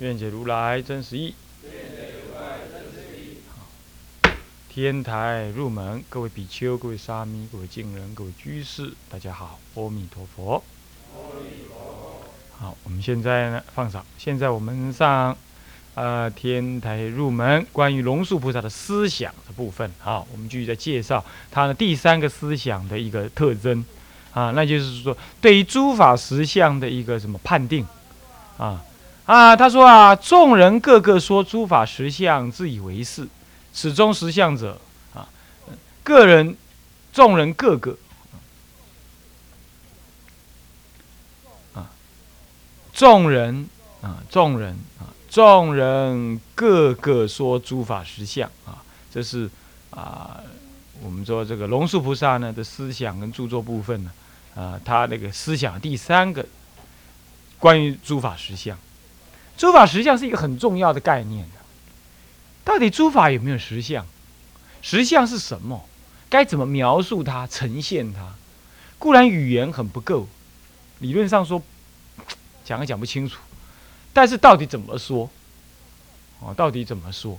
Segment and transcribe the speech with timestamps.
[0.00, 1.34] 愿解如来真实义。
[4.68, 10.60] 天台入门，各位比丘、各位沙弥、各位敬人、各位居士，大家好，阿弥陀佛。
[12.58, 14.04] 好，我们现在呢放上。
[14.18, 15.36] 现在我们上，
[15.94, 19.88] 呃，天台入门关于龙树菩萨的思想的部分。
[20.00, 23.84] 好，我们继续在介绍他的第三个思想的一个特征，
[24.32, 27.86] 啊，那就是说对于诸法实相的一个什么判定，
[28.58, 28.82] 啊。
[29.26, 33.26] 啊，他说啊，众人个个说诸法实相，自以为是，
[33.72, 34.78] 始终实相者
[35.14, 35.26] 啊，
[36.02, 36.54] 个人，
[37.10, 37.96] 众人个个
[41.72, 41.90] 啊，
[42.92, 43.66] 众人
[44.02, 49.48] 啊，众人啊，众人个个说诸法实相啊，这是
[49.88, 50.38] 啊，
[51.02, 54.10] 我们说这个龙树菩萨呢的思想跟著作部分呢，
[54.54, 56.44] 啊，他那个思想第三个
[57.58, 58.78] 关于诸法实相。
[59.56, 61.60] 诸法实相是一个很重要的概念的，
[62.64, 64.06] 到底诸法有没有实相？
[64.82, 65.88] 实相是什么？
[66.28, 68.34] 该怎么描述它、呈现它？
[68.98, 70.26] 固然语言很不够，
[70.98, 71.62] 理论上说
[72.64, 73.38] 讲也讲不清楚，
[74.12, 75.30] 但是到底怎么说？
[76.40, 77.38] 哦，到底怎么说？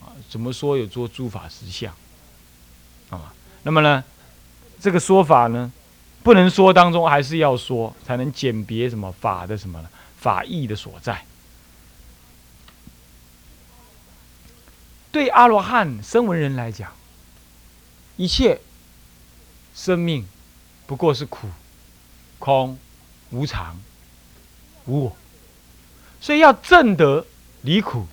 [0.00, 1.92] 啊，怎么说有做诸法实相？
[3.10, 3.34] 啊，
[3.64, 4.04] 那么呢，
[4.80, 5.72] 这个说法呢，
[6.22, 9.84] 不能说当中还是要说，才能鉴别什么法的什么
[10.18, 11.24] 法义的所在。
[15.12, 16.92] 对阿罗汉、声闻人来讲，
[18.16, 18.60] 一切
[19.74, 20.26] 生命
[20.86, 21.48] 不过是苦、
[22.38, 22.78] 空、
[23.30, 23.80] 无常、
[24.86, 25.16] 无我，
[26.20, 27.26] 所以要证得
[27.62, 28.06] 离苦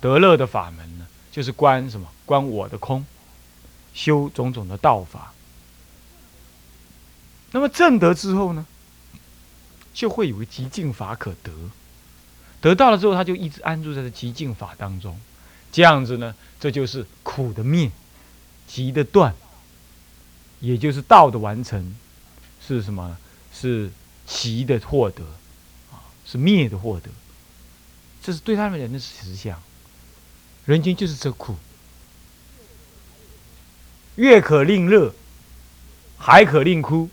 [0.00, 2.08] 得乐的法门呢，就是观什么？
[2.24, 3.04] 观我的空，
[3.92, 5.34] 修种种的道法。
[7.50, 8.64] 那么证得之后呢，
[9.92, 11.52] 就会有个极静法可得，
[12.60, 15.20] 得到了之后，他就一直安住在这极静法当中。
[15.72, 17.90] 这样子呢，这就是苦的灭，
[18.66, 19.34] 集的断，
[20.60, 21.94] 也就是道的完成，
[22.66, 23.16] 是什么？
[23.52, 23.90] 是
[24.26, 25.22] 集的获得，
[25.92, 27.08] 啊，是灭的获得。
[28.22, 29.60] 这是对他们人的实相。
[30.66, 31.56] 人间就是这苦，
[34.16, 35.14] 月可令乐，
[36.18, 37.08] 海可令哭。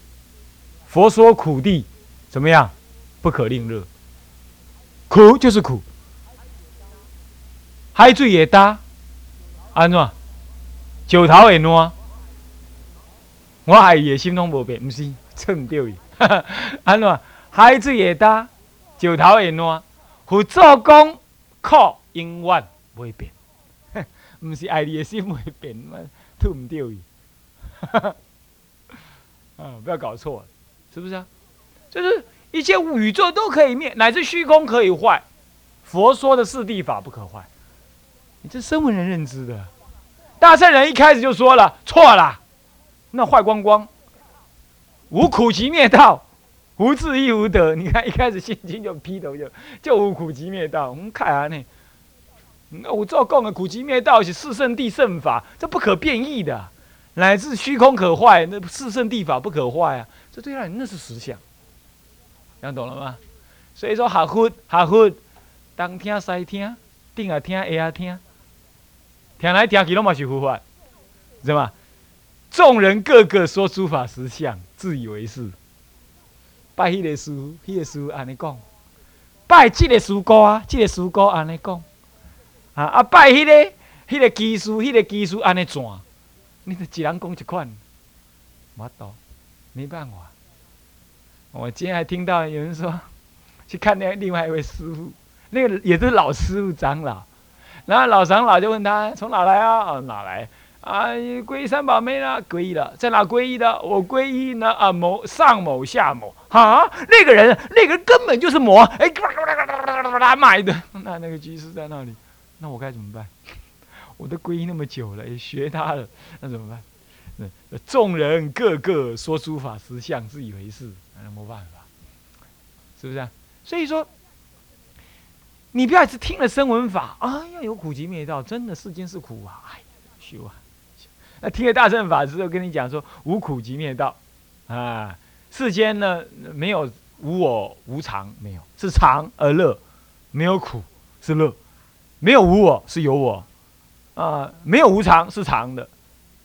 [0.88, 1.86] 佛说苦地
[2.30, 2.72] 怎么样？
[3.22, 3.86] 不可令乐，
[5.08, 5.82] 苦就是苦。
[7.98, 8.78] 海水也干，
[9.74, 10.10] 安怎？
[11.08, 11.92] 石头会烂。
[13.66, 15.96] 我还伊的心拢无变，毋是蹭掉伊。
[16.86, 17.20] 安怎？
[17.50, 18.48] 海水也干，
[19.02, 19.84] 石头会烂。
[20.28, 21.18] 佛做工
[21.60, 23.32] 靠永远袂变，
[24.42, 25.98] 毋是爱你的心会变嘛？
[26.40, 27.00] 吐唔掉伊。
[29.58, 30.46] 啊，不要搞错，
[30.94, 31.26] 是不是啊？
[31.90, 35.24] 就是一切宇宙都可以灭，乃至虚空可以坏。
[35.84, 37.44] 佛说的四谛法不可坏。
[38.48, 39.62] 你这声闻人认知的，
[40.40, 42.40] 大圣人一开始就说了错了，
[43.12, 43.86] 那坏光光，
[45.10, 46.24] 无苦集灭道，
[46.78, 47.76] 无智亦无得。
[47.76, 56.70] 你看一开始心经就劈头就就无苦集灭道，我们看啊那，我照讲的苦集灭道是四圣谛圣法，这不可变异的，
[57.16, 61.38] 乃至虚空可坏，那四圣谛法不可坏啊，这对啊那是实相，
[62.62, 63.18] 讲懂了吗？
[63.76, 65.12] 所以说学佛学佛，
[65.76, 66.78] 东听西听，
[67.14, 68.18] 顶下听下下听。
[69.40, 70.60] 听来听去拢嘛是佛法，
[71.44, 71.72] 知道吗？
[72.50, 75.50] 众人个个说诸法实相，自以为是。
[76.76, 77.32] 拜迄个师，
[77.66, 78.56] 迄个师安尼讲；
[79.48, 81.84] 拜这个师哥啊，这个师哥安尼讲。
[82.74, 83.02] 啊！
[83.04, 83.74] 拜迄个，
[84.08, 86.00] 迄个技师，迄个技师安尼转。
[86.64, 87.68] 你得一人讲一款，
[88.78, 89.14] 冇到，
[89.74, 90.32] 没办法。
[91.52, 93.00] 我今天还听到有人说，
[93.68, 95.12] 去看那另外一位师傅，
[95.50, 97.24] 那个也是老师傅长老。
[97.88, 100.00] 然后老长老就问他从哪来啊？
[100.02, 100.48] 哪来
[100.82, 101.08] 啊？
[101.08, 103.82] 皈依三宝没了，皈依了，在哪皈依的？
[103.82, 109.10] 我皈依呢啊某上某下某啊，那个人那个人根本就是魔，哎，
[110.36, 110.76] 买的。
[111.02, 112.14] 那那个居士在那里，
[112.60, 113.26] 那我该怎么办？
[114.18, 116.06] 我都皈依那么久了，也学他了，
[116.42, 116.84] 那怎么办？
[117.70, 120.92] 那众人个个说诸法实相，自以为是，
[121.24, 121.80] 那没办法，
[123.00, 123.30] 是不是啊？
[123.64, 124.06] 所以说。
[125.78, 129.80] 你不要只听了声闻法，哎呀，有苦集灭道，真的世间是苦啊，哎，
[130.20, 130.52] 修啊。
[131.40, 134.16] 那听了大乘法之后，跟你讲说无苦集灭道，
[134.66, 135.16] 啊，
[135.52, 136.24] 世间呢
[136.56, 139.78] 没有无我无常，没有是常而乐，
[140.32, 140.82] 没有苦
[141.22, 141.56] 是乐，
[142.18, 143.46] 没有无我是有我，
[144.16, 145.88] 啊，没有无常是常的，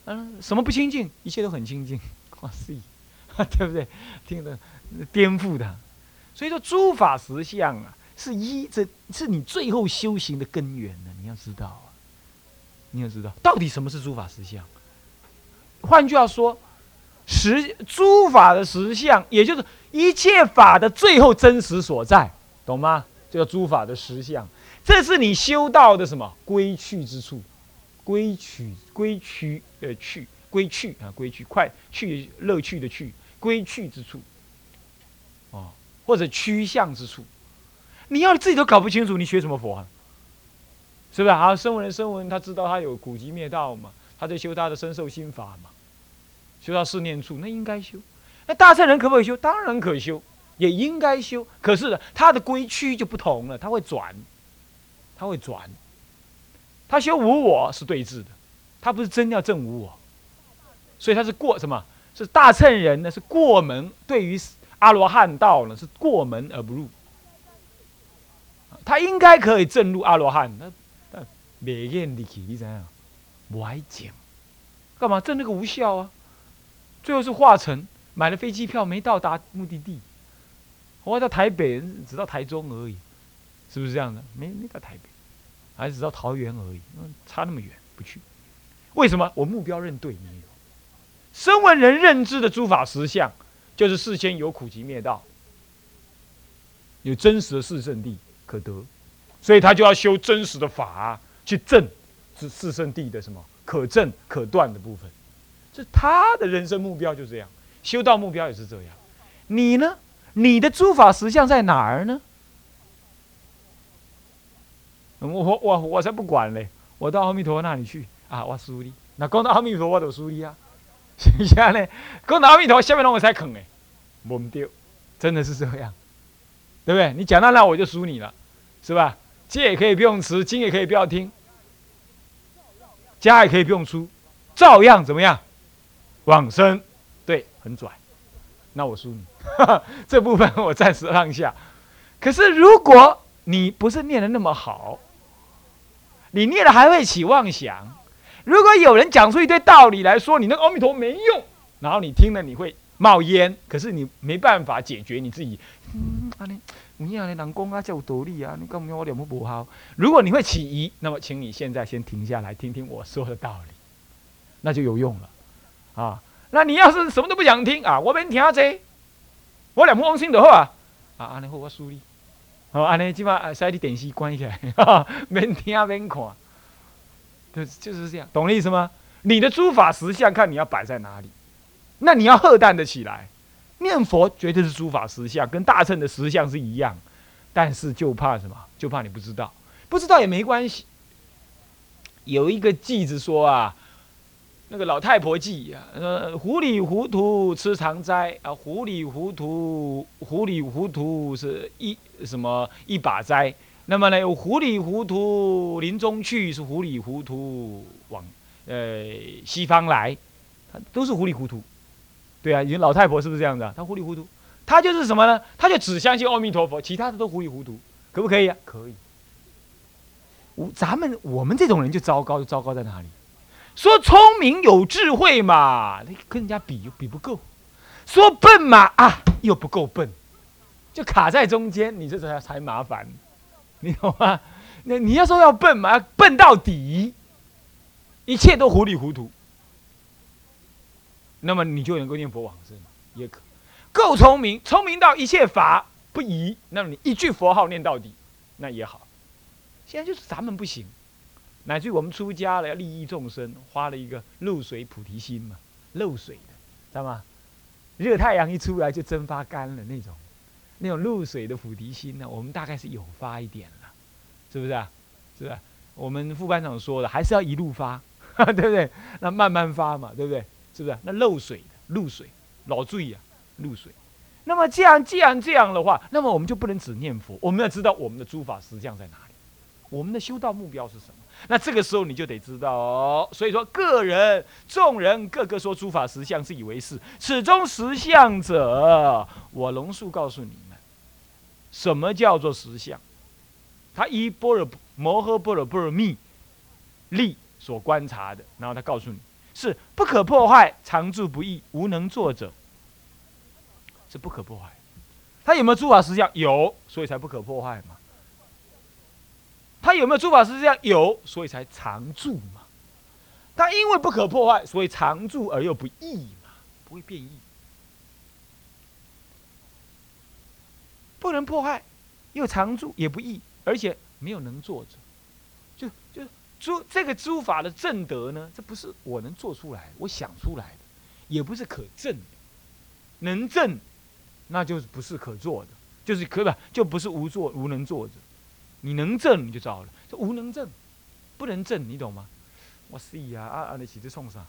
[0.04, 1.10] 嗯，什么不清净？
[1.22, 1.98] 一切都很清净，
[2.42, 2.78] 哇塞，
[3.56, 3.88] 对不对？
[4.26, 4.58] 听得
[5.10, 5.74] 颠覆的，
[6.34, 7.96] 所以说诸法实相啊。
[8.22, 11.10] 是一，这是你最后修行的根源呢。
[11.20, 11.90] 你要知道啊，
[12.92, 14.64] 你要知道到底什么是诸法实相。
[15.80, 16.56] 换句话说，
[17.26, 22.30] 实诸法的实相，也就是一切法的最后真实所在，
[22.64, 23.04] 懂吗？
[23.28, 24.48] 这叫诸法的实相。
[24.84, 27.42] 这是你修道的什么归去之处？
[28.04, 34.20] 归去，归去，呃，去，归去啊，归去，快去乐趣的去，归去之处。
[35.50, 35.70] 哦，
[36.06, 37.24] 或者趋向之处。
[38.12, 39.86] 你要自己都搞不清楚，你学什么佛啊？
[41.14, 41.56] 是不是啊？
[41.56, 45.70] 声闻人声闻，他知道他有苦集灭道嘛，他在修他的身受心法嘛，
[46.60, 47.98] 修到四念处，那应该修。
[48.46, 49.34] 那大乘人可不可以修？
[49.38, 50.22] 当然可修，
[50.58, 51.46] 也应该修。
[51.62, 54.14] 可是他的归区就不同了，他会转，
[55.16, 55.70] 他会转。
[56.86, 58.26] 他修无我是对峙的，
[58.82, 59.98] 他不是真要证无我，
[60.98, 61.82] 所以他是过什么？
[62.14, 63.10] 是大乘人呢？
[63.10, 64.38] 是过门，对于
[64.80, 66.86] 阿罗汉道呢，是过门而不入。
[68.84, 70.72] 他应该可以证入阿罗汉，那
[71.10, 71.26] 但
[71.58, 72.86] 没愿力去，你怎样？
[73.50, 74.08] 不爱讲，
[74.98, 76.10] 干嘛证那个无效啊？
[77.02, 80.00] 最后是化成买了飞机票没到达目的地，
[81.04, 82.96] 我到台北只到台中而已，
[83.72, 84.22] 是不是这样的？
[84.34, 85.08] 没没到台北，
[85.76, 86.80] 还是只到桃园而已，
[87.26, 88.20] 差那么远不去？
[88.94, 89.30] 为什么？
[89.34, 90.42] 我目标认对没有？
[91.32, 93.32] 身为人认知的诸法实相，
[93.76, 95.22] 就是世间有苦集灭道，
[97.02, 98.16] 有真实的四圣地。
[98.52, 98.84] 可得，
[99.40, 101.88] 所以他就要修真实的法去证
[102.38, 105.10] 是四圣地的什么可证可断的部分，
[105.72, 107.48] 这他的人生目标就这样，
[107.82, 108.86] 修道目标也是这样。
[109.46, 109.96] 你呢？
[110.34, 112.20] 你的诸法实相在哪儿呢？
[115.20, 116.68] 我我我才不管嘞！
[116.98, 118.44] 我到阿弥陀佛那里去啊！
[118.44, 120.54] 我输你，那讲到阿弥陀佛我就输你啊，
[121.16, 121.86] 行不行呢？
[122.26, 123.64] 讲到阿弥陀佛下面那我才肯哎，
[124.26, 124.68] 不丢，
[125.18, 125.92] 真的是这样，
[126.84, 127.12] 对不对？
[127.14, 128.34] 你讲到那我就输你了。
[128.82, 129.16] 是吧？
[129.48, 131.30] 戒也可以不用持，经也可以不要听，
[133.20, 134.08] 家也可以不用出，
[134.54, 135.38] 照样怎么样？
[136.24, 136.80] 往生，
[137.26, 137.90] 对，很拽。
[138.72, 139.24] 那我输你，
[140.08, 141.54] 这部分我暂时放下。
[142.18, 144.98] 可是如果你不是念的那么好，
[146.30, 147.98] 你念了还会起妄想。
[148.44, 151.44] 如果有人讲出一堆道理来说，你那个阿弥陀没用，
[151.80, 155.58] 然后你听了你会冒烟，可是你没办法解决你自己。
[155.92, 156.56] 嗯，阿弥。
[156.98, 158.56] 你样的人讲啊，才有道理啊！
[158.60, 159.66] 你讲我念不好。
[159.96, 163.74] 如果你会起疑，那么请你现在先停下来，听听我说的道理，
[164.60, 165.28] 那就有用了
[166.00, 166.22] 啊。
[166.50, 168.80] 那你要是什么都不想听啊，我免听这，
[169.74, 170.70] 我两不放心的话
[171.18, 172.00] 啊，安尼好，我输你。
[172.70, 174.60] 好，安尼起码使你电视关起来，
[175.28, 176.22] 免听免看，
[177.52, 178.88] 就就是这样，懂了意思吗？
[179.22, 181.28] 你的诸法实相，看你要摆在哪里，
[182.02, 183.28] 那你要喝淡的起来。
[183.78, 186.96] 念佛绝对是诸法实相，跟大乘的实相是一样，
[187.52, 188.56] 但是就怕什么？
[188.78, 189.52] 就怕你不知道，
[189.88, 190.86] 不知道也没关系。
[192.24, 193.74] 有一个偈子说啊，
[194.68, 203.52] 那个老太婆偈啊，呃，糊里糊涂吃常斋啊，糊里糊涂，糊里糊涂是一什么一把斋？
[203.86, 208.24] 那么呢，有糊里糊涂临终去，是糊里糊涂往
[208.66, 209.06] 呃
[209.44, 210.16] 西方来，
[210.92, 211.60] 都是糊里糊涂。
[212.42, 213.72] 对啊，你老太婆是不是这样子啊？
[213.76, 214.26] 她糊里糊涂，
[214.66, 215.40] 她就是什么呢？
[215.56, 217.78] 她就只相信阿弥陀佛，其他的都糊里糊涂，
[218.10, 218.56] 可不可以啊？
[218.64, 218.94] 可以。
[220.54, 223.06] 我咱们我们这种人就糟糕，就糟糕在哪里？
[223.74, 227.36] 说聪明有智慧嘛，你跟人家比又比不够；
[228.04, 230.10] 说笨嘛，啊又不够笨，
[230.92, 233.08] 就卡在中间，你这才才麻烦，
[233.80, 234.38] 你懂吗？
[234.84, 237.14] 那你要说要笨嘛，要笨到底，
[238.26, 239.30] 一切都糊里糊涂。
[241.44, 242.78] 那么你就能够念佛往生，
[243.14, 243.40] 也可
[243.92, 246.56] 够聪明，聪明到一切法不疑。
[246.70, 248.14] 那么你一句佛号念到底，
[248.56, 249.06] 那也好。
[249.86, 250.86] 现在就是咱们不行，
[251.64, 255.56] 乃至于我们出家了要利益众生，花了一个露水菩提心嘛，
[255.94, 256.52] 露水的，
[256.92, 257.22] 知道吗？
[257.98, 260.14] 热太阳一出来就蒸发干了那种，
[260.78, 263.92] 那种露水的菩提心呢，我们大概是有发一点了，
[264.52, 264.88] 是不是啊？
[265.36, 265.58] 是不是？
[265.94, 268.00] 我们副班长说的，还是要一路发，
[268.36, 268.88] 对不对？
[269.20, 270.42] 那慢慢发嘛，对不对？
[270.74, 270.96] 是不是？
[271.02, 272.28] 那漏水的露水，
[272.66, 273.18] 老醉呀，
[273.58, 273.92] 露水。
[274.44, 279.34] 那么既然，既然这样的话，那么我们就不能只念佛，我们要知道我们的诸法实相在哪里，
[279.88, 281.14] 我们的修道目标是什么？
[281.48, 283.28] 那这个时候你就得知道哦。
[283.32, 290.76] 所以说，个人、众人个个说诸法实相，自以为是，始终实相者，我龙树告诉你们，
[291.70, 293.00] 什么叫做实相？
[293.94, 296.16] 他依般若摩诃般若波罗蜜
[297.10, 299.18] 力所观察的，然后他告诉你
[299.54, 302.52] 是不可破坏、常住不易、无能作者。
[304.08, 304.70] 是不可破坏，
[305.42, 306.30] 他有没有诸法实相？
[306.34, 307.96] 有，所以才不可破坏嘛。
[309.80, 310.76] 他有没有诸法实相？
[310.82, 312.60] 有，所以才常住嘛。
[313.56, 316.50] 他因为不可破坏，所以常住而又不易嘛，
[316.86, 317.30] 不会变异。
[321.18, 321.82] 不能破坏，
[322.34, 324.98] 又常住也不易，而且没有能作者。
[326.62, 330.78] 诸这个诸法的正德呢，这不是我能做出来，我想出来的，
[331.26, 332.22] 也不是可证的，
[333.18, 333.80] 能证。
[334.46, 335.70] 那就是不是可做的，
[336.04, 338.12] 就是可不就不是无做无能做的。
[338.82, 340.68] 你能证你就糟了，这无能证，
[341.36, 342.28] 不能证，你懂吗？
[342.90, 344.46] 我是呀，啊啊，你起这冲上，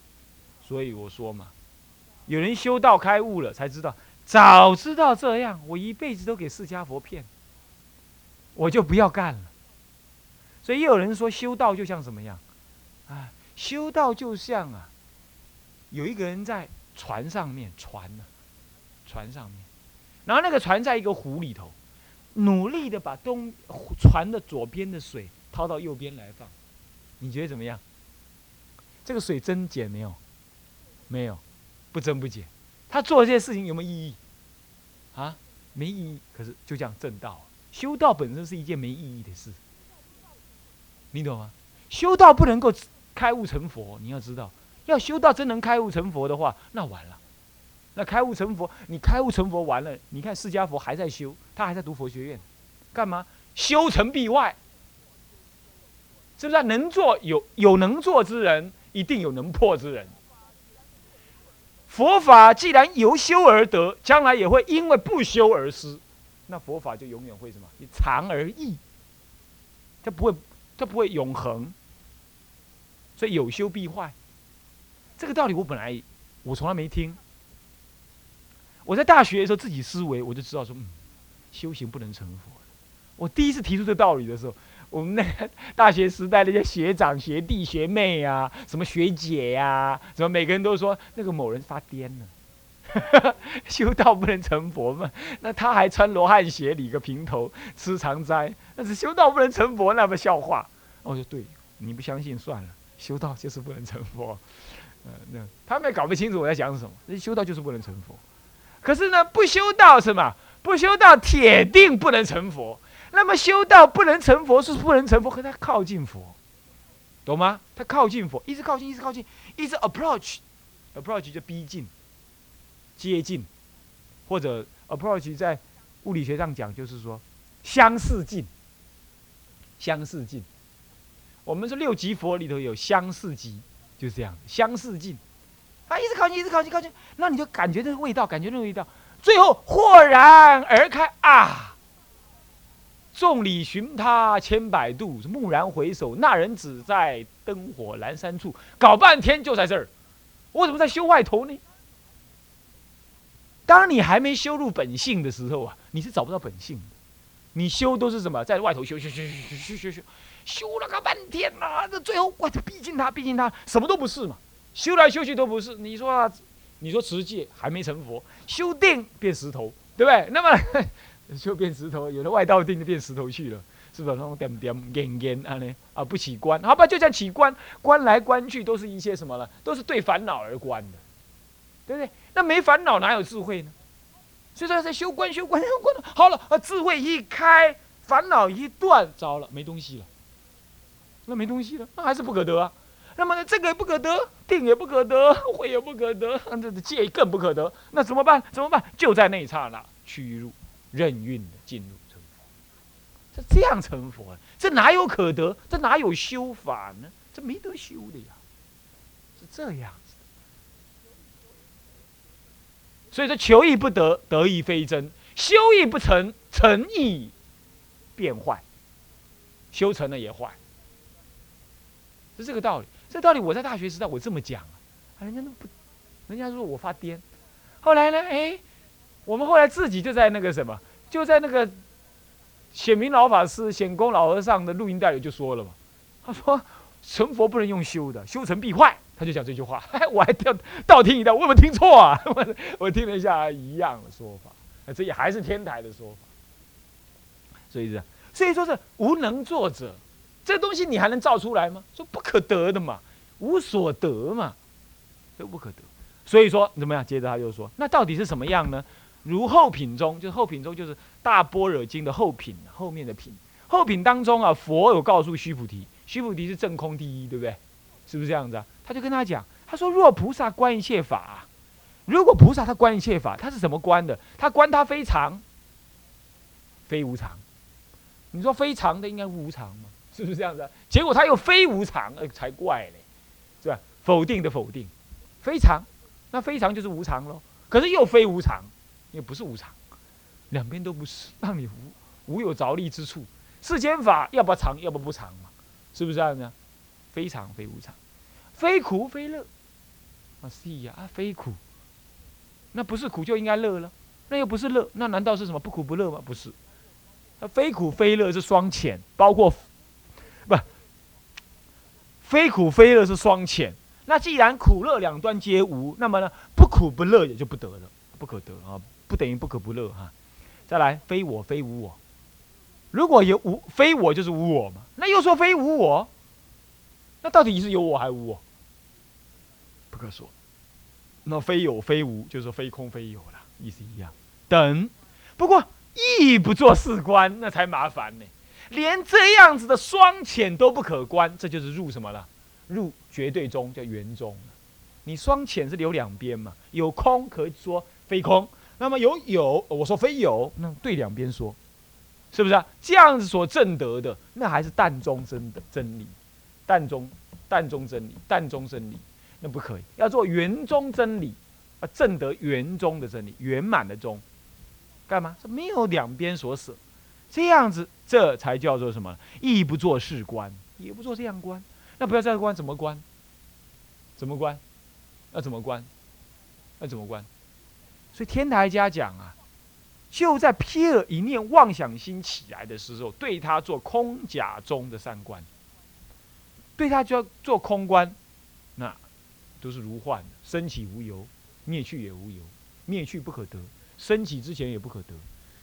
[0.68, 1.48] 所以我说嘛，
[2.28, 7.26] 有人修道开悟了才知道，早知道这样，我一辈子都给释迦佛骗，
[8.54, 9.42] 我就不要干了。
[10.64, 12.40] 所以也有人说修道就像什么样？
[13.10, 14.90] 啊，修道就像啊，
[15.92, 18.24] 有一个人在船上面，船呢，
[19.06, 19.60] 船上面。
[20.26, 21.70] 然后那个船在一个湖里头，
[22.36, 23.52] 努力的把东
[24.00, 26.48] 船的左边的水掏到右边来放，
[27.20, 27.78] 你觉得怎么样？
[29.04, 30.16] 这个水增减没有？
[31.10, 31.38] 没有，
[31.92, 32.46] 不增不减。
[32.90, 34.16] 他做这些事情有没有意义？
[35.14, 35.36] 啊，
[35.74, 36.20] 没意义。
[36.34, 39.52] 可是就这样正道，修道本身是一件没意义的事，
[41.14, 41.50] 你懂吗？
[41.90, 42.74] 修道不能够
[43.16, 44.52] 开悟成佛，你要知道，
[44.88, 47.18] 要修道真能开悟成佛的话，那完了。
[47.96, 52.40] 那开悟成佛，你开悟成佛完了，你看释迦佛还在修，他还在读佛学院，
[52.92, 53.26] 干嘛？
[53.54, 54.56] 修成必外，
[56.40, 56.64] 是不是？
[56.64, 60.08] 能做有有能做之人，一定有能破之人。
[61.88, 66.00] 佛法既然由修而得，将来也会因为不修而失，
[66.48, 67.68] 那佛法就永远会什么？
[67.94, 68.76] 长而易，
[70.04, 70.34] 它不会，
[70.78, 71.74] 它不会永恒。
[73.16, 74.12] 所以有修必坏，
[75.18, 76.02] 这个道理我本来
[76.42, 77.16] 我从来没听。
[78.84, 80.86] 我在大学的时候自己思维，我就知道说，嗯，
[81.52, 82.52] 修行不能成佛。
[83.16, 84.56] 我第一次提出这道理的时候，
[84.90, 92.26] 我们那大学时代那些学长、学弟、学妹啊，什么学姐呀，什么每个人都说那个某人发癫了，
[93.68, 95.10] 修道不能成佛嘛？
[95.42, 100.68] 那他还穿罗汉鞋、理个平头、吃长斋，那是修道不能成佛，那么笑话。
[101.02, 101.44] 我说对，
[101.80, 104.38] 你不相信算了，修道就是不能成佛。
[105.06, 108.16] 呃，那他们也搞不清楚我在讲什么，那修道就是不能成佛。
[108.82, 110.36] 可是呢，不修道什么？
[110.62, 112.80] 不修道，铁定不能成佛。
[113.12, 116.34] 那么修道不能成佛，是不能成佛，可他靠近佛，
[117.26, 117.60] 懂吗？
[117.76, 119.26] 他靠近佛，一直靠近，一直靠近，
[119.56, 121.88] 一直 approach，approach 就逼近、
[123.04, 123.46] 接近，
[124.30, 125.60] 或者 approach 在
[126.04, 127.20] 物理学上讲就是说
[127.62, 128.46] 相似近、
[129.78, 130.42] 相似近。
[131.44, 133.60] 我们说六级佛里头有相似级，
[134.00, 135.18] 就是这样，相似近。
[135.90, 138.88] 啊，一直靠近，一直靠近，靠近，那你就感觉那个味道，感觉那个味道，
[139.22, 141.76] 最后豁然而开啊！
[143.14, 148.56] 众里寻他千百度，蓦然回首，那人只在灯火阑珊处。
[148.78, 149.90] 搞半天就在这儿，
[150.54, 151.60] 我怎么在修外头呢？
[153.66, 156.84] 当你还没修入本性的时候啊，你是找不到本性的。
[157.56, 158.44] 你修都是什么？
[158.44, 160.02] 在外头修修修修修修修，
[160.44, 164.36] 修了个半天呐，这最后我逼近他，逼近他，什么都不是嘛。
[164.74, 166.32] 修来修去都不是，你说，
[166.80, 170.28] 你说持戒还没成佛，修定变石头，对不对？
[170.32, 170.60] 那么
[171.38, 173.64] 就变石头，有的外道定就变石头去了，
[173.96, 174.16] 是不是？
[174.16, 179.48] 那种点点点点啊呢啊不起观，好吧，就这样起观，观来观去都是一些什么了？
[179.64, 180.98] 都是对烦恼而观的，
[181.86, 182.10] 对不对？
[182.34, 183.72] 那没烦恼哪有智慧呢？
[184.56, 190.06] 所以说在修观修观修观，好了啊，智慧一开，烦恼一断，糟了，没东西了，
[191.26, 192.72] 那没东西了，那还是不可得啊。
[193.16, 197.72] 那么呢，这个也不可得，定也不可得，慧也不可得，这戒更不可得。
[197.92, 198.42] 那怎么办？
[198.52, 198.84] 怎么办？
[198.98, 200.52] 就在那一刹那屈入，
[200.92, 202.44] 任运的进入成佛。
[203.36, 205.56] 这这样成佛，啊这哪有可得？
[205.70, 207.12] 这哪有修法呢？
[207.34, 208.34] 这没得修的呀，
[209.40, 210.14] 是这样子。
[213.14, 215.06] 所以说，求亦不得，得意非真；
[215.36, 217.30] 修亦不成，成亦
[218.16, 218.60] 变坏。
[219.72, 220.52] 修成了也坏，
[222.38, 222.86] 是这个道理。
[223.10, 225.68] 这道理我在大学时代我这么讲啊，人家都不，
[226.28, 227.18] 人家说我发癫。
[227.82, 228.60] 后来呢，哎，
[229.26, 230.80] 我们后来自己就在那个什么，
[231.10, 231.68] 就在那个
[232.72, 235.72] 显明老法师、显公老和尚的录音带里就说了嘛。
[236.26, 236.62] 他说
[237.02, 238.96] 成佛不能用修的，修成必坏。
[239.16, 240.54] 他就讲这句话， 我还倒
[240.86, 242.20] 倒听一道，我有没有听错啊？
[242.26, 244.52] 我 我听了一下，一样的说法，
[244.94, 246.18] 这也还是天台的说法。
[247.70, 248.04] 所以是，
[248.34, 249.96] 所以说是无能作者，
[250.44, 251.84] 这东西你还能造出来吗？
[251.96, 253.00] 说不可得的嘛，
[253.40, 254.56] 无所得嘛，
[255.38, 255.78] 都不可得。
[256.26, 257.06] 所以说怎么样？
[257.06, 258.84] 接着他又说，那到底是什么样呢？
[259.24, 263.34] 如后品中，就是后品中，就是大般若经的后品，后面的品。
[263.68, 267.56] 后品当中啊，佛有告诉须菩提，须菩提是正空第一，对不对？
[268.06, 268.66] 是不是这样子啊？
[268.86, 271.46] 他就跟他讲，他说：若菩萨观一切法，
[272.06, 274.18] 如果菩萨他观一切法，他是怎么观的？
[274.38, 275.42] 他观他非常，
[276.88, 277.32] 非无常。
[278.32, 279.90] 你说非常的应该无常吗？
[280.16, 280.70] 是不是这样子？
[280.90, 282.96] 结果他又非无常，呃，才怪嘞，
[283.62, 283.80] 是吧？
[284.04, 284.88] 否定的否定，
[285.42, 285.82] 非常，
[286.32, 287.42] 那非常就是无常喽。
[287.70, 288.64] 可是又非无常，
[289.12, 289.70] 也不是无常，
[290.50, 291.72] 两边都不是，让你无
[292.26, 293.26] 无有着力之处。
[293.62, 295.50] 世间法要不常，要不不常嘛，
[295.94, 296.52] 是不是这样子？
[297.14, 297.94] 非常非无常。
[298.56, 299.46] 非苦非乐，
[300.42, 301.52] 啊是呀，啊非苦，
[302.72, 303.92] 那不是苦就应该乐了，
[304.30, 306.22] 那又不是乐，那难道是什么不苦不乐吗？
[306.24, 306.52] 不是，
[307.40, 309.54] 那非苦非乐是双浅，包括
[310.48, 310.56] 不，
[312.22, 313.74] 非苦非乐是双浅。
[314.06, 320.12] 那既然苦乐两端皆无，那么呢，不苦不乐也就不得了，不可得啊，不等于不可不乐哈。
[320.68, 321.98] 再来，非我非无我，
[322.92, 326.08] 如果有无非我就是无我嘛，那又说非无我。
[327.24, 328.42] 那到底是有我还无我？
[329.90, 330.30] 不可说。
[331.24, 334.12] 那非有非无，就是非空非有了，意思一样。
[334.50, 334.90] 等，
[335.38, 335.64] 不过
[336.20, 338.26] 亦不做事观，那才麻烦呢。
[338.70, 342.28] 连这样子的双浅都不可观，这就是入什么了？
[342.68, 344.36] 入绝对中，叫圆中。
[345.06, 346.54] 你双浅是留两边嘛？
[346.72, 348.48] 有空可以说非空，
[348.80, 351.56] 那么有有，我说非有，那对两边说，
[352.32, 352.66] 是不是啊？
[352.82, 356.06] 这样子所证得的，那还是淡中真的真理。
[356.74, 357.08] 淡中，
[357.48, 358.98] 淡中真理，淡中真理，
[359.42, 361.32] 那不可以，要做圆中真理，
[361.80, 364.20] 啊，正得圆中的真理，圆满的中，
[365.08, 365.38] 干嘛？
[365.40, 366.76] 是没有两边所舍，
[367.30, 369.16] 这样子，这才叫做什么？
[369.40, 371.64] 亦不做事观，也不做这样观，
[372.00, 373.00] 那不要再观，怎么观？
[374.18, 374.58] 怎么观？
[375.32, 375.86] 要怎么观？
[376.80, 377.24] 要怎么观？
[378.14, 379.36] 所以天台家讲啊，
[380.10, 385.44] 就在瞥尔一念妄想心起来的时候，对他做空假中的三观。
[386.76, 388.14] 对他就要做空观，
[388.76, 388.96] 那
[389.62, 391.26] 都是如幻的，升起无由，
[391.66, 392.42] 灭去也无由，
[392.86, 393.60] 灭去不可得，
[393.98, 395.14] 升起之前也不可得，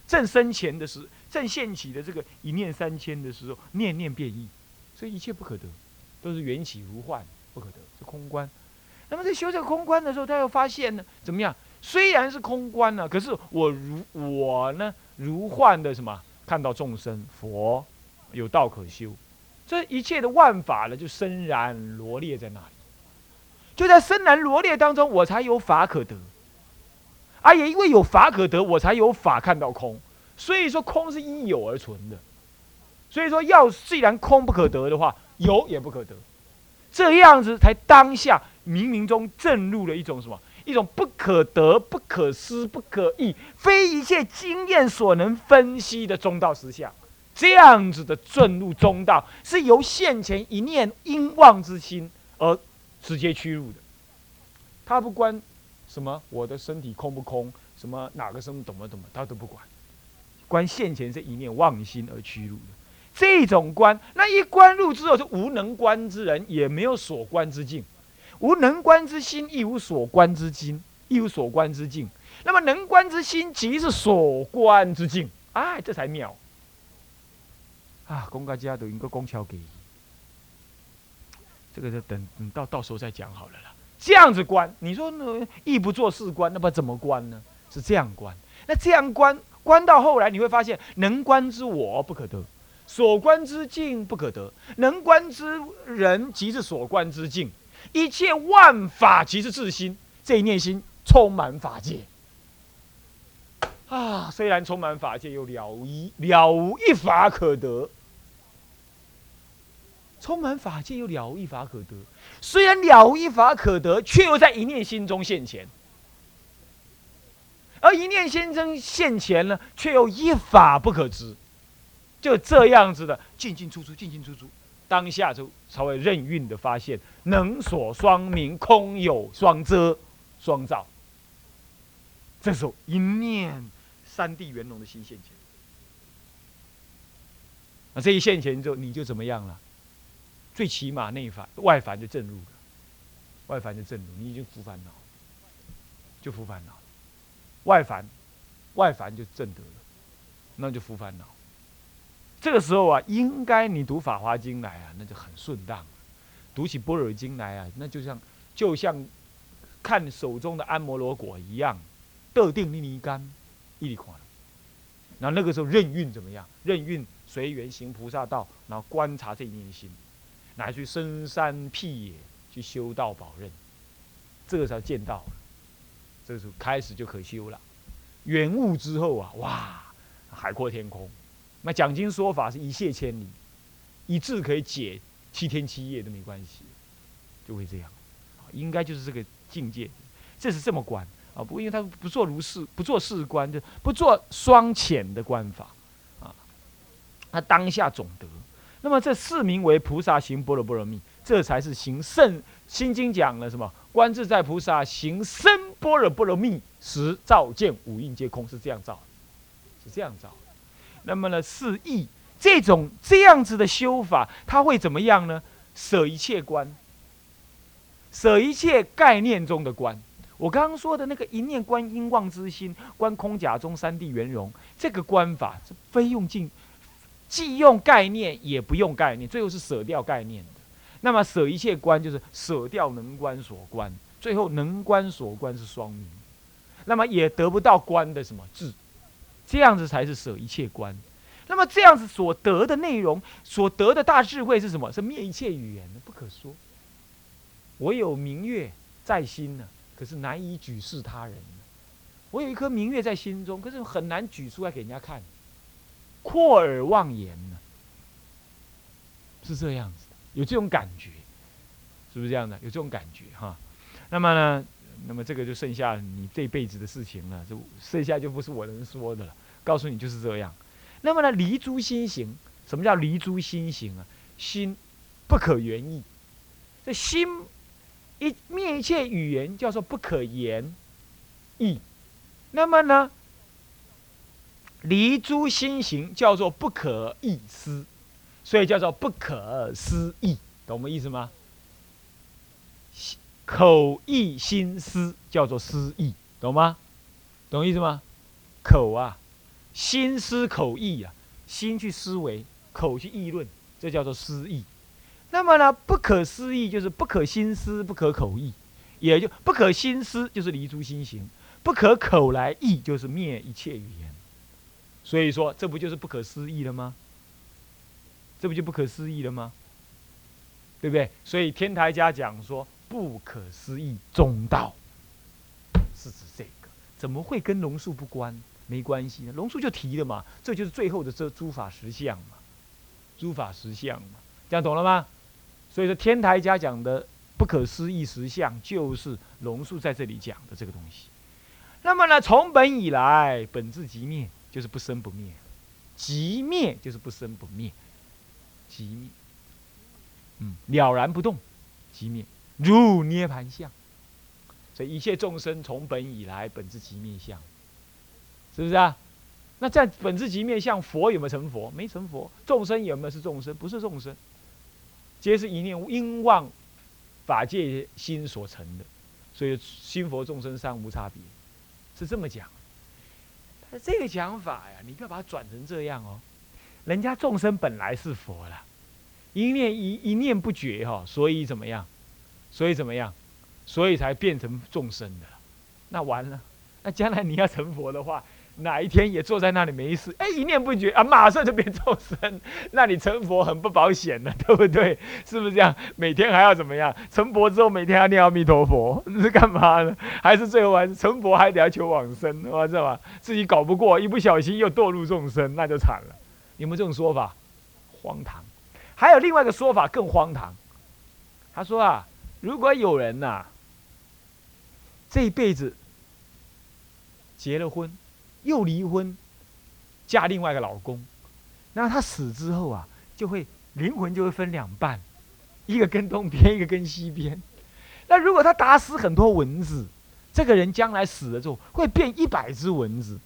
[0.06, 4.48] 正生前的时，正现起的这个一念三千的时候，念念变异，
[4.94, 5.64] 所以一切不可得，
[6.22, 8.48] 都是缘起如幻，不可得，是空观。
[9.08, 11.54] 那么在修这个空观的时候，他又发现呢，怎么样？
[11.82, 16.22] 虽然是空观呢，可是我如我呢，如幻的什么？
[16.46, 17.84] 看到众生佛
[18.32, 19.12] 有道可修。
[19.70, 22.74] 这一切的万法呢，就深然罗列在那里，
[23.76, 26.16] 就在深然罗列当中，我才有法可得。
[27.40, 29.96] 而也因为有法可得，我才有法看到空。
[30.36, 32.18] 所以说，空是因有而存的。
[33.08, 36.16] 所以说，要既然空不可得的话，有也不可得。
[36.90, 40.36] 这样子才当下冥冥中证入了一种什么？
[40.64, 46.92] 一种不可得、不可思、不可议，非一切经验所能分析的中道实相。
[47.40, 52.58] 这样子的正入中道，是由现前一念因妄之心而
[53.02, 53.78] 直接驱入的。
[54.84, 55.40] 他不关
[55.88, 59.64] 什么我的身体空不空，什么哪个生物懂不懂他都不管。
[60.48, 62.62] 关现前这一念妄心而屈入的
[63.14, 67.82] 这种观，那一观入之后，就无能观之人也没有所观之境，
[68.40, 72.06] 无能观之心亦无所观之境，亦无所观之境。
[72.44, 76.36] 那么能观之心即是所观之境，哎，这才妙。
[78.10, 79.56] 啊，公家家都应该公桥给，
[81.72, 83.72] 这个就等等到到时候再讲好了啦。
[84.00, 85.46] 这样子观，你说呢？
[85.62, 87.40] 一不做事观，那么怎么观呢？
[87.70, 88.36] 是这样观。
[88.66, 92.42] 那这样观，观到后来你会发现，能观之我不可得，
[92.84, 97.48] 所观之境不可得，能观之人即是所观之境，
[97.92, 102.00] 一切万法即是自心，这一念心充满法界。
[103.88, 107.88] 啊，虽然充满法界，又了无一了无一法可得。
[110.20, 111.96] 充满法界又了无一法可得，
[112.40, 115.66] 虽然了无一法可得，却又在一念心中现前。
[117.80, 121.34] 而一念心中现前呢，却又一法不可知，
[122.20, 124.46] 就这样子的进进出出，进进出出，
[124.86, 129.98] 当下就稍微任运的发现，能所双明，空有双遮，
[130.38, 130.86] 双照。
[132.42, 133.70] 这时候一念
[134.04, 135.32] 三地圆融的心现前，
[137.94, 139.58] 那这一现前之后，你就怎么样了？
[140.54, 142.46] 最起码内烦外烦就正入了，
[143.46, 144.90] 外烦就正入，你已经伏烦恼，
[146.20, 146.72] 就伏烦恼，
[147.64, 148.06] 外烦，
[148.74, 149.68] 外烦就正得了，
[150.56, 151.24] 那就伏烦恼。
[152.40, 155.84] 这个时候啊，应该你读《法华经》来啊，那就很顺当；
[156.54, 158.18] 读起《般若经》来啊，那就像
[158.54, 159.06] 就像
[159.82, 161.78] 看手中的安摩罗果一样，
[162.32, 163.30] 得定力尼干，
[163.78, 164.18] 一力宽。
[165.18, 166.46] 然后那个时候任运怎么样？
[166.64, 169.90] 任运随缘行菩萨道，然后观察这一念心，
[170.60, 172.12] 拿去深山僻野
[172.52, 173.50] 去修道宝刃，
[174.46, 175.32] 这个才见到了。
[176.26, 177.58] 这个时候开始就可修了。
[178.24, 179.82] 圆悟之后啊，哇，
[180.30, 181.08] 海阔天空。
[181.62, 183.26] 那讲经说法是一泻千里，
[184.06, 185.00] 一字可以解
[185.32, 186.58] 七天七夜都没关系，
[187.48, 187.90] 就会这样，
[188.52, 189.88] 应该就是这个境界，
[190.38, 191.02] 这是这么观
[191.34, 191.40] 啊。
[191.42, 195.68] 不过因为他不做如是，不做事观，就不做双浅的观法
[196.20, 196.34] 啊。
[197.32, 198.26] 他当下总得，
[198.82, 203.70] 那么这四名为菩萨行般若波罗蜜，这才是行圣心经讲了什么？
[203.92, 208.98] 观自在菩萨行深般若波罗蜜时，照见五蕴皆空，是这样照，
[209.84, 210.32] 是这样照。
[211.02, 212.06] 那么呢，是意
[212.38, 215.42] 这种这样子的修法，它会怎么样呢？
[215.74, 216.74] 舍一切观，
[218.12, 220.00] 舍一切概念中的观。
[220.36, 226.50] 我刚刚说的那个一念观音望之心，观空假中三地圆融，这个观法是非用尽，
[227.30, 230.50] 既用概念也不用概念，最后是舍掉概念的。
[231.00, 233.90] 那么舍一切观，就是舍掉能观所观，
[234.20, 236.06] 最后能观所观是双明，
[236.84, 238.70] 那么也得不到观的什么智。
[239.46, 240.96] 这样子才是舍一切观，
[241.46, 244.92] 那么这样子所得的内容，所得的大智慧是什么？
[244.92, 246.54] 是灭一切语言的，不可说。
[247.78, 248.70] 我有明月
[249.04, 249.66] 在心呢，
[249.96, 251.34] 可是难以举示他人。
[252.30, 255.20] 我有一颗明月在心中，可是很难举出来给人家看，
[256.30, 257.58] 阔耳妄言呢，
[259.42, 261.10] 是这样子的，有这种感觉，
[262.12, 262.56] 是不是这样的？
[262.62, 263.56] 有这种感觉哈。
[264.10, 264.64] 那么呢？
[265.08, 269.34] 那么这个就剩下你这辈子的事情了，就剩下就不是我能说的了。
[269.64, 270.54] 告诉你就是这样。
[271.00, 274.06] 那么呢，离诸心行，什么叫离诸心行啊？
[274.38, 274.76] 心
[275.26, 276.04] 不可言意，
[276.86, 277.26] 这心
[278.20, 280.72] 一灭一切语言叫做不可言
[281.58, 281.80] 意。
[282.52, 283.10] 那么呢，
[284.82, 287.84] 离诸心行叫做不可意思，
[288.44, 291.30] 所以叫做不可思议，懂我们意思吗？
[293.44, 296.76] 口意心思叫做思意，懂吗？
[297.50, 298.00] 懂意思吗？
[298.62, 299.18] 口啊，
[299.74, 301.12] 心思口意啊，
[301.46, 303.46] 心去思维，口去议论，
[303.80, 304.64] 这叫做思意。
[305.30, 308.52] 那么呢，不可思议就是不可心思，不可口意，
[309.00, 311.28] 也就不可心思就是离诸心行，
[311.62, 314.14] 不可口来意就是灭一切语言。
[315.10, 316.94] 所以说，这不就是不可思议了吗？
[318.38, 319.50] 这不就不可思议了吗？
[320.80, 321.10] 对不对？
[321.24, 322.64] 所以天台家讲说。
[322.90, 324.74] 不可思议中道，
[325.94, 326.68] 是指这个，
[326.98, 328.36] 怎么会跟龙树不关？
[328.66, 329.32] 没关系呢？
[329.36, 332.34] 龙树就提了嘛，这就是最后的这诸法实相嘛，
[333.16, 334.18] 诸法实相嘛，
[334.48, 335.06] 这样懂了吗？
[335.72, 337.06] 所以说天台家讲的
[337.38, 341.06] 不可思议实相，就是龙树在这里讲的这个东西。
[341.82, 345.32] 那么呢，从本以来，本质即灭，就是不生不灭，
[345.96, 347.70] 即灭就是不生不灭，
[348.68, 349.08] 即灭，
[350.38, 351.38] 嗯，了然不动，
[351.92, 352.24] 即灭。
[352.56, 353.70] 如涅盘相，
[354.74, 357.40] 所以一切众生从本以来本自即灭相，
[358.56, 358.96] 是不是啊？
[359.58, 361.70] 那在本自即灭相，佛有没有成佛？
[361.70, 362.30] 没成佛。
[362.46, 363.54] 众生有没有是众生？
[363.54, 364.16] 不是众生，
[365.20, 366.50] 皆是一念因妄
[367.26, 368.84] 法界心所成的。
[369.34, 371.22] 所以心佛众生三无差别，
[371.98, 372.48] 是这么讲。
[373.78, 376.20] 这个讲法呀，你不要把它转成这样哦。
[376.84, 378.62] 人家众生本来是佛了，
[379.32, 381.86] 一念一一念不绝哈，所以怎么样？
[382.50, 383.12] 所以怎么样？
[383.66, 385.26] 所以才变成众生的，
[385.90, 386.40] 那完了。
[386.82, 388.24] 那将来你要成佛的话，
[388.62, 392.40] 哪一天也坐在那里没事，哎，一念不绝啊，马上就变众生，
[392.72, 394.98] 那你成佛很不保险的，对不对？
[395.26, 395.74] 是不是这样？
[395.96, 396.94] 每天还要怎么样？
[397.10, 399.96] 成佛之后每天要念阿弥陀佛， 是干嘛呢？
[400.22, 403.00] 还是最后还是成佛还得要求往生，知道吧？
[403.20, 406.16] 自己搞不过，一不小心又堕入众生，那就惨了。
[406.56, 407.34] 有没有这种说法？
[408.02, 408.42] 荒唐。
[408.94, 410.54] 还有另外一个说法更荒唐，
[411.54, 412.06] 他说啊。
[412.42, 413.44] 如果有人呐，
[415.10, 415.76] 这一辈子
[417.36, 417.92] 结了婚，
[418.42, 419.16] 又离婚，
[420.06, 421.04] 嫁另外一个老公，
[421.74, 425.00] 那他死之后啊，就会灵魂就会分两半，
[425.66, 427.40] 一个跟东边，一个跟西边。
[428.08, 429.86] 那如果他打死很多蚊子，
[430.32, 433.18] 这个人将来死了之后会变一百只蚊子，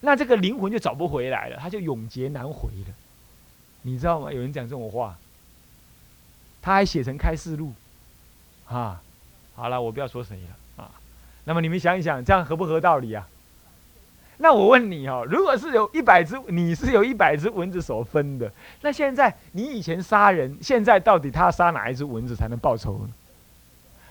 [0.00, 2.94] 那这个灵魂就找不回来了，他就永劫难回了。
[3.82, 4.32] 你知道吗？
[4.32, 5.16] 有人讲这种话，
[6.62, 7.72] 他还写成开示录，
[8.66, 9.00] 啊，
[9.54, 10.90] 好了，我不要说谁了啊。
[11.44, 13.28] 那么你们想一想，这样合不合道理啊？
[14.38, 23.08] 那我问你哦，如果是有一百只，你是有一百只蚊子所分的，那现在你以前杀人，现在到底他杀哪一只蚊子才能报仇呢？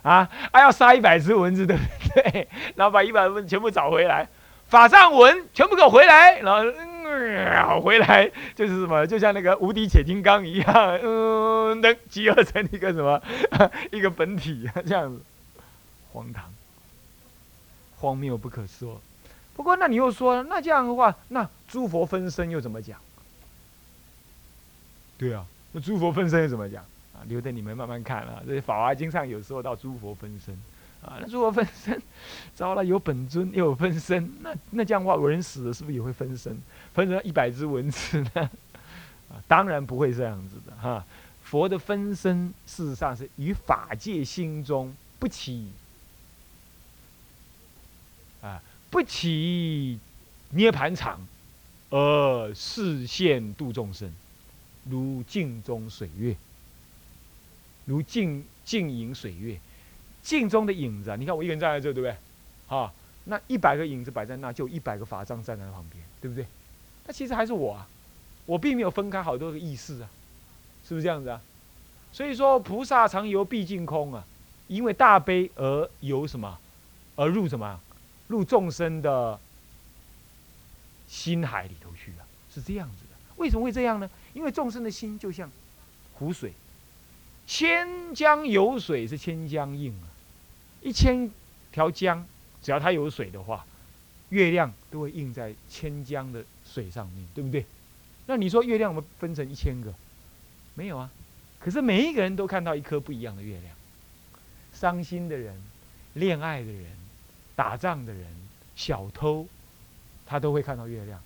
[0.09, 1.83] 啊，还要杀一百只蚊子，对不
[2.13, 2.47] 对？
[2.75, 4.27] 然后把一百蚊全部找回来，
[4.67, 13.21] 法上蚊全部给我回来，然后回来就是什么，就像那个无敌铁金刚一样，嗯，能集合成一个什么
[13.91, 15.21] 一个本体这样子，
[16.11, 16.45] 荒唐，
[17.97, 19.01] 荒谬不可说。
[19.55, 22.99] 不过，那你又说，那这样的话，那诸佛分身又怎么讲？
[25.17, 27.21] 对啊，那诸佛分身又怎么讲啊？
[27.27, 28.41] 留着你们慢慢看啊。
[28.45, 30.53] 这《法华经》上有时候到诸佛分身
[31.03, 32.01] 啊，那诸佛分身，
[32.55, 36.59] 糟了，有本尊又有分身，那那这样的话，人死了是不是也会分身？
[36.93, 38.49] 分成一百只蚊子呢？
[39.29, 41.05] 啊，当然不会这样子的哈。
[41.43, 45.71] 佛的分身事实上是与法界心中不起
[48.41, 48.61] 啊。
[48.93, 49.97] 不起
[50.51, 51.19] 涅盘场，
[51.89, 54.13] 而视线度众生，
[54.87, 56.35] 如镜中水月，
[57.85, 59.59] 如镜镜影水月，
[60.21, 61.15] 镜中的影子啊！
[61.15, 62.15] 你看我一个人站在这，对不对？
[62.67, 66.45] 啊，那一百个影子摆在那，就一百个法杖站在旁边，对不对？
[67.07, 67.87] 那其实还是我啊，
[68.45, 70.09] 我并没有分开好多个意识啊，
[70.87, 71.41] 是不是这样子啊？
[72.11, 74.23] 所以说，菩萨常游毕竟空啊，
[74.67, 76.59] 因为大悲而游什么，
[77.15, 77.81] 而入什么？
[78.33, 79.39] 入众生的
[81.07, 83.09] 心海里头去了，是这样子的。
[83.35, 84.09] 为什么会这样呢？
[84.33, 85.51] 因为众生的心就像
[86.15, 86.51] 湖水，
[87.45, 90.09] 千江有水是千江映啊。
[90.81, 91.29] 一千
[91.71, 92.25] 条江，
[92.63, 93.63] 只要它有水的话，
[94.29, 97.63] 月亮都会映在千江的水上面，对不对？
[98.25, 99.93] 那你说月亮我们分成一千个，
[100.73, 101.11] 没有啊？
[101.59, 103.75] 可是每一个人都看到一颗不一样的月亮。
[104.73, 105.55] 伤心的人，
[106.15, 107.02] 恋爱的人。
[107.55, 108.25] 打仗的人、
[108.75, 109.47] 小偷，
[110.25, 111.21] 他都会看到月亮。